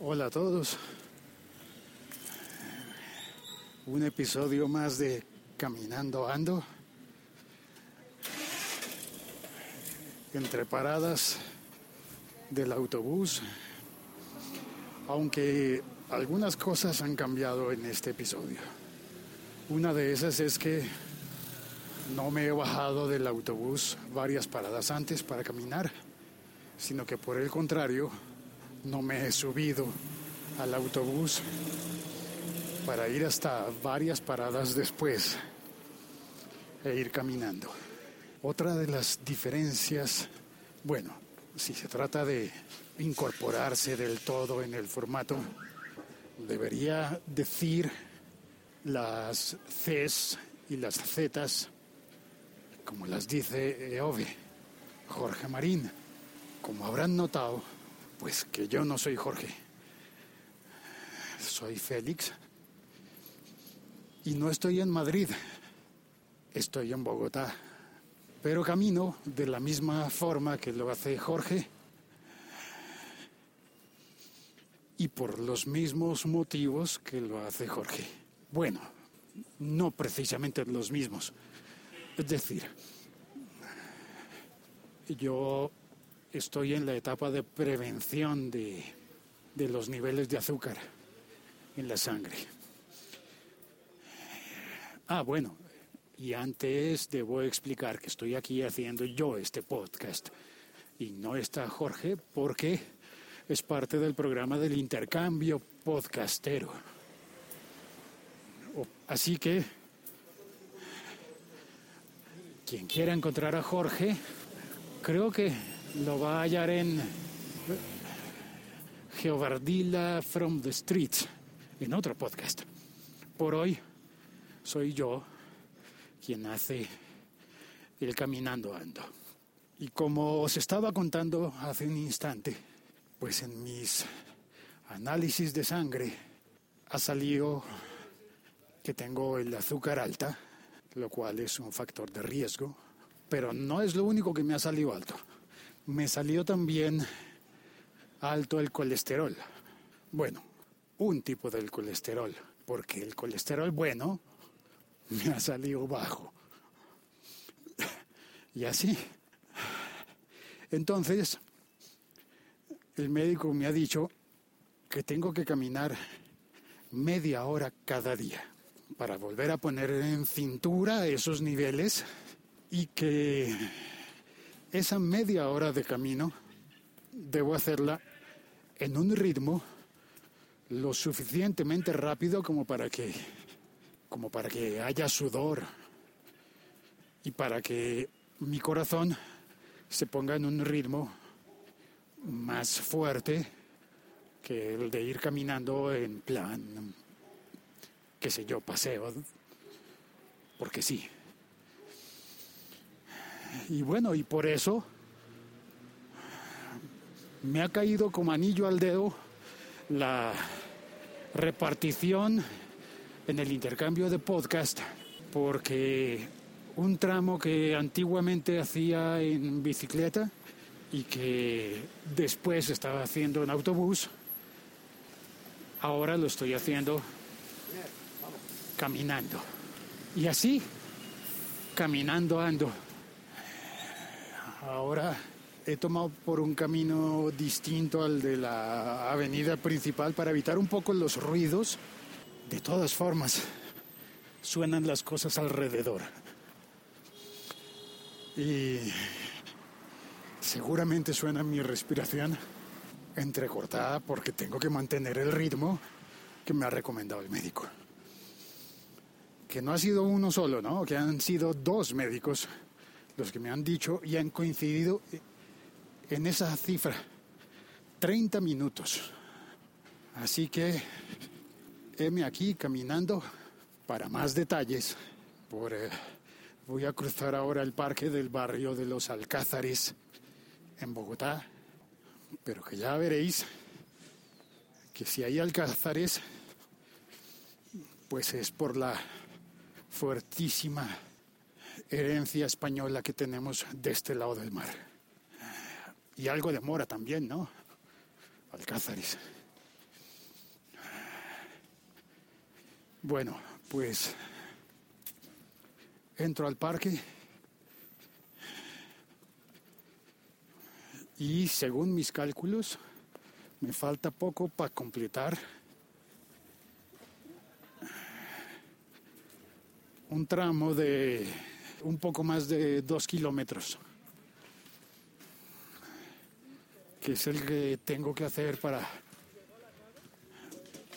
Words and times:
Hola 0.00 0.26
a 0.26 0.30
todos. 0.30 0.76
Un 3.86 4.04
episodio 4.04 4.68
más 4.68 4.96
de 4.98 5.24
Caminando 5.56 6.28
Ando. 6.28 6.62
Entre 10.32 10.64
paradas 10.66 11.38
del 12.48 12.70
autobús. 12.70 13.42
Aunque 15.08 15.82
algunas 16.10 16.56
cosas 16.56 17.02
han 17.02 17.16
cambiado 17.16 17.72
en 17.72 17.84
este 17.84 18.10
episodio. 18.10 18.60
Una 19.68 19.92
de 19.92 20.12
esas 20.12 20.38
es 20.38 20.60
que 20.60 20.86
no 22.14 22.30
me 22.30 22.44
he 22.46 22.52
bajado 22.52 23.08
del 23.08 23.26
autobús 23.26 23.98
varias 24.14 24.46
paradas 24.46 24.92
antes 24.92 25.24
para 25.24 25.42
caminar, 25.42 25.90
sino 26.78 27.04
que 27.04 27.18
por 27.18 27.36
el 27.36 27.50
contrario, 27.50 28.12
no 28.84 29.02
me 29.02 29.26
he 29.26 29.32
subido 29.32 29.86
al 30.58 30.74
autobús 30.74 31.40
para 32.86 33.08
ir 33.08 33.24
hasta 33.24 33.66
varias 33.82 34.20
paradas 34.20 34.74
después 34.74 35.36
e 36.84 36.94
ir 36.94 37.10
caminando. 37.10 37.68
Otra 38.42 38.74
de 38.74 38.86
las 38.86 39.20
diferencias, 39.24 40.28
bueno, 40.84 41.14
si 41.56 41.74
se 41.74 41.88
trata 41.88 42.24
de 42.24 42.50
incorporarse 42.98 43.96
del 43.96 44.20
todo 44.20 44.62
en 44.62 44.74
el 44.74 44.86
formato, 44.86 45.36
debería 46.46 47.20
decir 47.26 47.90
las 48.84 49.56
Cs 49.68 50.38
y 50.70 50.76
las 50.76 50.96
Zs, 50.96 51.68
como 52.84 53.06
las 53.06 53.26
dice 53.26 53.96
Eove, 53.96 54.26
Jorge 55.08 55.48
Marín. 55.48 55.90
Como 56.62 56.86
habrán 56.86 57.16
notado, 57.16 57.62
pues 58.18 58.44
que 58.44 58.68
yo 58.68 58.84
no 58.84 58.98
soy 58.98 59.16
Jorge, 59.16 59.48
soy 61.40 61.76
Félix. 61.76 62.32
Y 64.24 64.34
no 64.34 64.50
estoy 64.50 64.80
en 64.80 64.90
Madrid, 64.90 65.28
estoy 66.52 66.92
en 66.92 67.02
Bogotá, 67.02 67.54
pero 68.42 68.62
camino 68.62 69.16
de 69.24 69.46
la 69.46 69.58
misma 69.58 70.10
forma 70.10 70.58
que 70.58 70.72
lo 70.72 70.90
hace 70.90 71.16
Jorge. 71.16 71.68
Y 74.98 75.08
por 75.08 75.38
los 75.38 75.66
mismos 75.66 76.26
motivos 76.26 76.98
que 76.98 77.20
lo 77.20 77.38
hace 77.38 77.68
Jorge. 77.68 78.04
Bueno, 78.50 78.80
no 79.60 79.92
precisamente 79.92 80.64
los 80.64 80.90
mismos. 80.90 81.32
Es 82.16 82.26
decir, 82.26 82.68
yo 85.08 85.70
estoy 86.32 86.74
en 86.74 86.86
la 86.86 86.94
etapa 86.94 87.30
de 87.30 87.42
prevención 87.42 88.50
de, 88.50 88.84
de 89.54 89.68
los 89.68 89.88
niveles 89.88 90.28
de 90.28 90.38
azúcar 90.38 90.76
en 91.76 91.88
la 91.88 91.96
sangre. 91.96 92.36
Ah, 95.08 95.22
bueno, 95.22 95.56
y 96.18 96.34
antes 96.34 97.08
debo 97.08 97.42
explicar 97.42 97.98
que 97.98 98.08
estoy 98.08 98.34
aquí 98.34 98.62
haciendo 98.62 99.04
yo 99.04 99.38
este 99.38 99.62
podcast 99.62 100.28
y 100.98 101.10
no 101.10 101.36
está 101.36 101.68
Jorge 101.68 102.16
porque 102.16 102.80
es 103.48 103.62
parte 103.62 103.98
del 103.98 104.14
programa 104.14 104.58
del 104.58 104.76
intercambio 104.76 105.60
podcastero. 105.84 106.72
Así 109.06 109.38
que 109.38 109.64
quien 112.66 112.86
quiera 112.86 113.14
encontrar 113.14 113.56
a 113.56 113.62
Jorge, 113.62 114.14
creo 115.00 115.30
que 115.30 115.52
lo 115.94 116.18
va 116.18 116.38
a 116.38 116.42
hallar 116.42 116.70
en 116.70 117.00
Geovardila 119.16 120.20
from 120.22 120.60
the 120.60 120.72
Streets, 120.72 121.26
en 121.80 121.94
otro 121.94 122.14
podcast. 122.14 122.62
Por 123.36 123.54
hoy 123.54 123.78
soy 124.62 124.92
yo 124.92 125.22
quien 126.24 126.46
hace 126.46 126.86
el 128.00 128.14
caminando 128.14 128.74
ando. 128.74 129.00
Y 129.78 129.88
como 129.88 130.42
os 130.42 130.56
estaba 130.56 130.92
contando 130.92 131.54
hace 131.60 131.86
un 131.86 131.96
instante, 131.96 132.56
pues 133.18 133.42
en 133.42 133.62
mis 133.62 134.04
análisis 134.88 135.52
de 135.54 135.64
sangre 135.64 136.12
ha 136.90 136.98
salido 136.98 137.62
que 138.82 138.94
tengo 138.94 139.38
el 139.38 139.54
azúcar 139.54 139.98
alta, 139.98 140.38
lo 140.94 141.08
cual 141.08 141.40
es 141.40 141.58
un 141.60 141.72
factor 141.72 142.10
de 142.10 142.22
riesgo, 142.22 142.76
pero 143.28 143.52
no 143.52 143.82
es 143.82 143.94
lo 143.94 144.04
único 144.04 144.32
que 144.32 144.42
me 144.42 144.54
ha 144.54 144.58
salido 144.58 144.94
alto 144.94 145.14
me 145.88 146.06
salió 146.06 146.44
también 146.44 147.00
alto 148.20 148.60
el 148.60 148.70
colesterol. 148.70 149.34
Bueno, 150.12 150.44
un 150.98 151.22
tipo 151.22 151.50
del 151.50 151.70
colesterol, 151.70 152.34
porque 152.66 153.02
el 153.02 153.14
colesterol 153.14 153.70
bueno 153.70 154.20
me 155.08 155.32
ha 155.32 155.40
salido 155.40 155.86
bajo. 155.86 156.34
Y 158.54 158.66
así. 158.66 158.98
Entonces, 160.70 161.38
el 162.96 163.08
médico 163.08 163.54
me 163.54 163.64
ha 163.64 163.72
dicho 163.72 164.10
que 164.90 165.02
tengo 165.02 165.32
que 165.32 165.46
caminar 165.46 165.96
media 166.90 167.46
hora 167.46 167.72
cada 167.86 168.14
día 168.14 168.44
para 168.98 169.16
volver 169.16 169.50
a 169.52 169.56
poner 169.56 169.90
en 169.90 170.26
cintura 170.26 171.06
esos 171.06 171.40
niveles 171.40 172.04
y 172.70 172.88
que 172.88 173.56
esa 174.72 174.98
media 174.98 175.48
hora 175.48 175.72
de 175.72 175.84
camino 175.84 176.32
debo 177.12 177.54
hacerla 177.54 178.00
en 178.78 178.96
un 178.96 179.14
ritmo 179.14 179.62
lo 180.70 180.92
suficientemente 180.92 181.92
rápido 181.92 182.42
como 182.42 182.64
para 182.64 182.90
que 182.90 183.14
como 184.08 184.30
para 184.30 184.48
que 184.48 184.80
haya 184.80 185.08
sudor 185.08 185.62
y 187.24 187.30
para 187.30 187.60
que 187.60 188.08
mi 188.40 188.58
corazón 188.58 189.16
se 189.88 190.06
ponga 190.06 190.36
en 190.36 190.44
un 190.44 190.64
ritmo 190.64 191.12
más 192.24 192.80
fuerte 192.80 193.46
que 194.42 194.74
el 194.74 194.90
de 194.90 195.02
ir 195.02 195.20
caminando 195.20 195.94
en 195.94 196.20
plan 196.20 196.94
qué 198.20 198.30
sé 198.30 198.44
yo, 198.44 198.60
paseo 198.60 199.12
porque 200.58 200.82
sí. 200.82 201.08
Y 203.68 203.82
bueno, 203.82 204.14
y 204.14 204.22
por 204.22 204.46
eso 204.46 204.84
me 207.42 207.62
ha 207.62 207.68
caído 207.68 208.10
como 208.10 208.32
anillo 208.32 208.66
al 208.66 208.78
dedo 208.78 209.14
la 209.90 210.32
repartición 211.34 212.42
en 213.26 213.38
el 213.38 213.52
intercambio 213.52 214.10
de 214.10 214.18
podcast, 214.18 214.80
porque 215.32 216.26
un 216.76 216.98
tramo 216.98 217.38
que 217.38 217.74
antiguamente 217.74 218.58
hacía 218.58 219.20
en 219.20 219.62
bicicleta 219.62 220.30
y 220.92 221.02
que 221.02 221.82
después 222.16 222.70
estaba 222.70 223.02
haciendo 223.02 223.42
en 223.42 223.50
autobús, 223.50 224.08
ahora 225.82 226.16
lo 226.16 226.26
estoy 226.26 226.54
haciendo 226.54 227.00
caminando. 228.76 229.38
Y 230.16 230.26
así, 230.26 230.62
caminando 231.74 232.40
ando. 232.40 232.70
Ahora 234.62 235.16
he 235.66 235.76
tomado 235.76 236.10
por 236.24 236.40
un 236.40 236.54
camino 236.54 237.30
distinto 237.30 238.02
al 238.02 238.20
de 238.20 238.36
la 238.36 239.12
avenida 239.12 239.56
principal 239.56 240.14
para 240.14 240.30
evitar 240.30 240.58
un 240.58 240.66
poco 240.66 240.92
los 240.92 241.16
ruidos. 241.16 241.78
De 242.50 242.60
todas 242.60 242.92
formas, 242.92 243.42
suenan 244.42 244.86
las 244.86 245.02
cosas 245.02 245.38
alrededor. 245.38 246.02
Y 248.36 248.78
seguramente 250.40 251.12
suena 251.12 251.42
mi 251.42 251.60
respiración 251.60 252.36
entrecortada 253.14 254.00
porque 254.00 254.32
tengo 254.32 254.58
que 254.58 254.70
mantener 254.70 255.18
el 255.18 255.32
ritmo 255.32 255.78
que 256.44 256.54
me 256.54 256.66
ha 256.66 256.70
recomendado 256.70 257.20
el 257.20 257.28
médico. 257.28 257.66
Que 259.46 259.62
no 259.62 259.72
ha 259.72 259.78
sido 259.78 260.02
uno 260.02 260.32
solo, 260.32 260.60
¿no? 260.60 260.84
Que 260.84 260.96
han 260.96 261.20
sido 261.20 261.54
dos 261.54 261.94
médicos 261.94 262.48
los 263.18 263.32
que 263.32 263.40
me 263.40 263.50
han 263.50 263.64
dicho 263.64 264.00
y 264.04 264.16
han 264.16 264.30
coincidido 264.30 265.02
en 266.08 266.26
esa 266.28 266.56
cifra, 266.56 266.94
30 267.98 268.40
minutos. 268.40 269.10
Así 270.14 270.48
que 270.48 270.80
heme 271.98 272.22
aquí 272.22 272.54
caminando 272.54 273.20
para 273.88 274.08
más 274.08 274.36
detalles. 274.36 274.96
Por, 275.50 275.72
eh, 275.72 275.90
voy 276.68 276.84
a 276.84 276.92
cruzar 276.92 277.34
ahora 277.34 277.62
el 277.62 277.72
parque 277.72 278.08
del 278.08 278.28
barrio 278.28 278.76
de 278.76 278.86
los 278.86 279.10
Alcázares 279.10 279.96
en 280.80 280.94
Bogotá, 280.94 281.44
pero 282.44 282.62
que 282.62 282.76
ya 282.76 282.96
veréis 282.96 283.44
que 284.94 285.04
si 285.04 285.24
hay 285.24 285.40
alcázares, 285.40 286.20
pues 288.08 288.32
es 288.34 288.52
por 288.52 288.76
la 288.76 288.94
fuertísima 289.90 291.07
herencia 291.90 292.46
española 292.46 293.02
que 293.02 293.12
tenemos 293.12 293.66
de 293.72 293.90
este 293.90 294.14
lado 294.14 294.34
del 294.34 294.50
mar. 294.50 294.68
Y 296.16 296.28
algo 296.28 296.52
de 296.52 296.60
mora 296.60 296.86
también, 296.86 297.28
¿no? 297.28 297.48
Alcázares. 298.52 299.16
Bueno, 303.02 303.40
pues 303.68 304.14
entro 306.16 306.48
al 306.48 306.56
parque 306.56 307.00
y 311.18 311.46
según 311.46 311.94
mis 311.94 312.10
cálculos 312.10 312.78
me 313.60 313.72
falta 313.72 314.10
poco 314.10 314.48
para 314.48 314.74
completar 314.74 315.38
un 320.10 320.26
tramo 320.26 320.74
de 320.74 321.26
un 321.82 321.98
poco 321.98 322.24
más 322.24 322.48
de 322.48 322.82
dos 322.82 323.06
kilómetros, 323.06 323.78
que 327.00 327.12
es 327.12 327.26
el 327.26 327.44
que 327.44 327.78
tengo 327.84 328.14
que 328.14 328.24
hacer 328.24 328.58
para, 328.58 328.86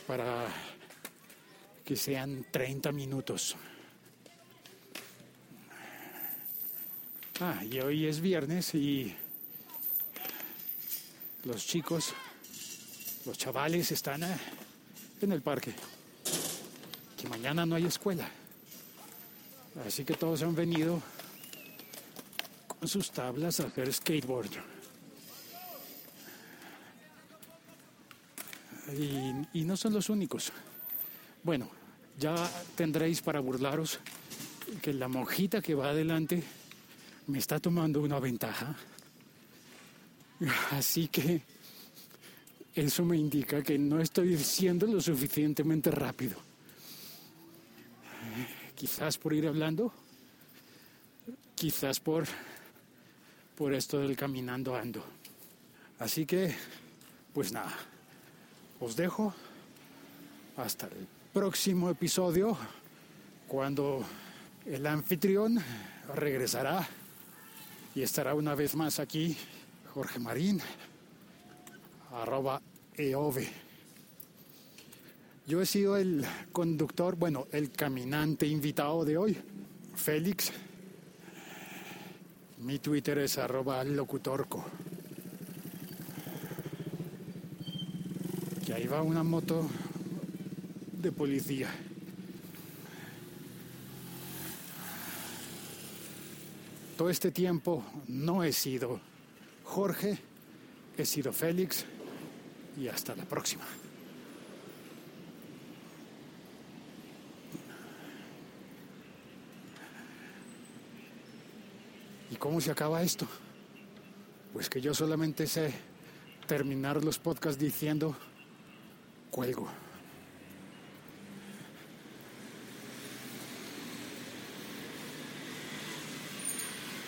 para 0.07 0.47
que 1.85 1.95
sean 1.95 2.45
30 2.51 2.91
minutos. 2.91 3.55
Ah, 7.39 7.63
y 7.65 7.79
hoy 7.79 8.05
es 8.05 8.21
viernes 8.21 8.75
y 8.75 9.15
los 11.43 11.65
chicos, 11.65 12.13
los 13.25 13.37
chavales 13.37 13.91
están 13.91 14.23
eh, 14.23 14.37
en 15.21 15.31
el 15.31 15.41
parque. 15.41 15.73
Que 17.19 17.27
mañana 17.27 17.65
no 17.65 17.75
hay 17.75 17.85
escuela. 17.85 18.29
Así 19.85 20.03
que 20.03 20.13
todos 20.13 20.41
han 20.43 20.53
venido 20.53 21.01
con 22.67 22.87
sus 22.87 23.11
tablas 23.11 23.59
a 23.59 23.67
hacer 23.67 23.91
skateboard. 23.93 24.49
Y, 29.53 29.63
no 29.63 29.77
son 29.77 29.93
los 29.93 30.09
únicos. 30.09 30.51
Bueno, 31.43 31.69
ya 32.19 32.35
tendréis 32.75 33.21
para 33.21 33.39
burlaros 33.39 33.99
que 34.81 34.93
la 34.93 35.07
monjita 35.07 35.61
que 35.61 35.75
va 35.75 35.89
adelante 35.89 36.43
me 37.27 37.39
está 37.39 37.59
tomando 37.59 38.01
una 38.01 38.19
ventaja. 38.19 38.75
Así 40.71 41.07
que 41.07 41.41
eso 42.75 43.05
me 43.05 43.17
indica 43.17 43.61
que 43.63 43.77
no 43.77 44.01
estoy 44.01 44.37
siendo 44.37 44.87
lo 44.87 44.99
suficientemente 44.99 45.91
rápido. 45.91 46.50
Quizás 48.81 49.19
por 49.19 49.31
ir 49.31 49.45
hablando, 49.45 49.93
quizás 51.53 51.99
por, 51.99 52.25
por 53.55 53.75
esto 53.75 53.99
del 53.99 54.17
caminando 54.17 54.75
ando. 54.75 55.05
Así 55.99 56.25
que, 56.25 56.55
pues 57.31 57.51
nada, 57.51 57.77
os 58.79 58.95
dejo 58.95 59.35
hasta 60.57 60.87
el 60.87 61.07
próximo 61.31 61.91
episodio, 61.91 62.57
cuando 63.47 64.03
el 64.65 64.87
anfitrión 64.87 65.59
regresará 66.15 66.89
y 67.93 68.01
estará 68.01 68.33
una 68.33 68.55
vez 68.55 68.75
más 68.75 68.99
aquí, 68.99 69.37
Jorge 69.93 70.17
Marín, 70.17 70.59
arroba 72.11 72.59
EOVE. 72.97 73.70
Yo 75.47 75.61
he 75.61 75.65
sido 75.65 75.97
el 75.97 76.23
conductor, 76.51 77.15
bueno, 77.15 77.47
el 77.51 77.71
caminante 77.71 78.45
invitado 78.45 79.03
de 79.03 79.17
hoy, 79.17 79.37
Félix. 79.95 80.51
Mi 82.59 82.77
Twitter 82.77 83.17
es 83.17 83.39
arroba 83.39 83.83
locutorco. 83.83 84.63
Que 88.65 88.73
ahí 88.73 88.85
va 88.85 89.01
una 89.01 89.23
moto 89.23 89.67
de 90.93 91.11
policía. 91.11 91.69
Todo 96.95 97.09
este 97.09 97.31
tiempo 97.31 97.83
no 98.07 98.43
he 98.43 98.53
sido 98.53 98.99
Jorge, 99.63 100.19
he 100.97 101.05
sido 101.05 101.33
Félix 101.33 101.83
y 102.77 102.87
hasta 102.87 103.15
la 103.15 103.25
próxima. 103.25 103.65
Cómo 112.41 112.59
se 112.59 112.71
acaba 112.71 113.03
esto? 113.03 113.27
Pues 114.51 114.67
que 114.67 114.81
yo 114.81 114.95
solamente 114.95 115.45
sé 115.45 115.71
terminar 116.47 117.03
los 117.05 117.19
podcasts 117.19 117.61
diciendo 117.61 118.17
cuelgo. 119.29 119.69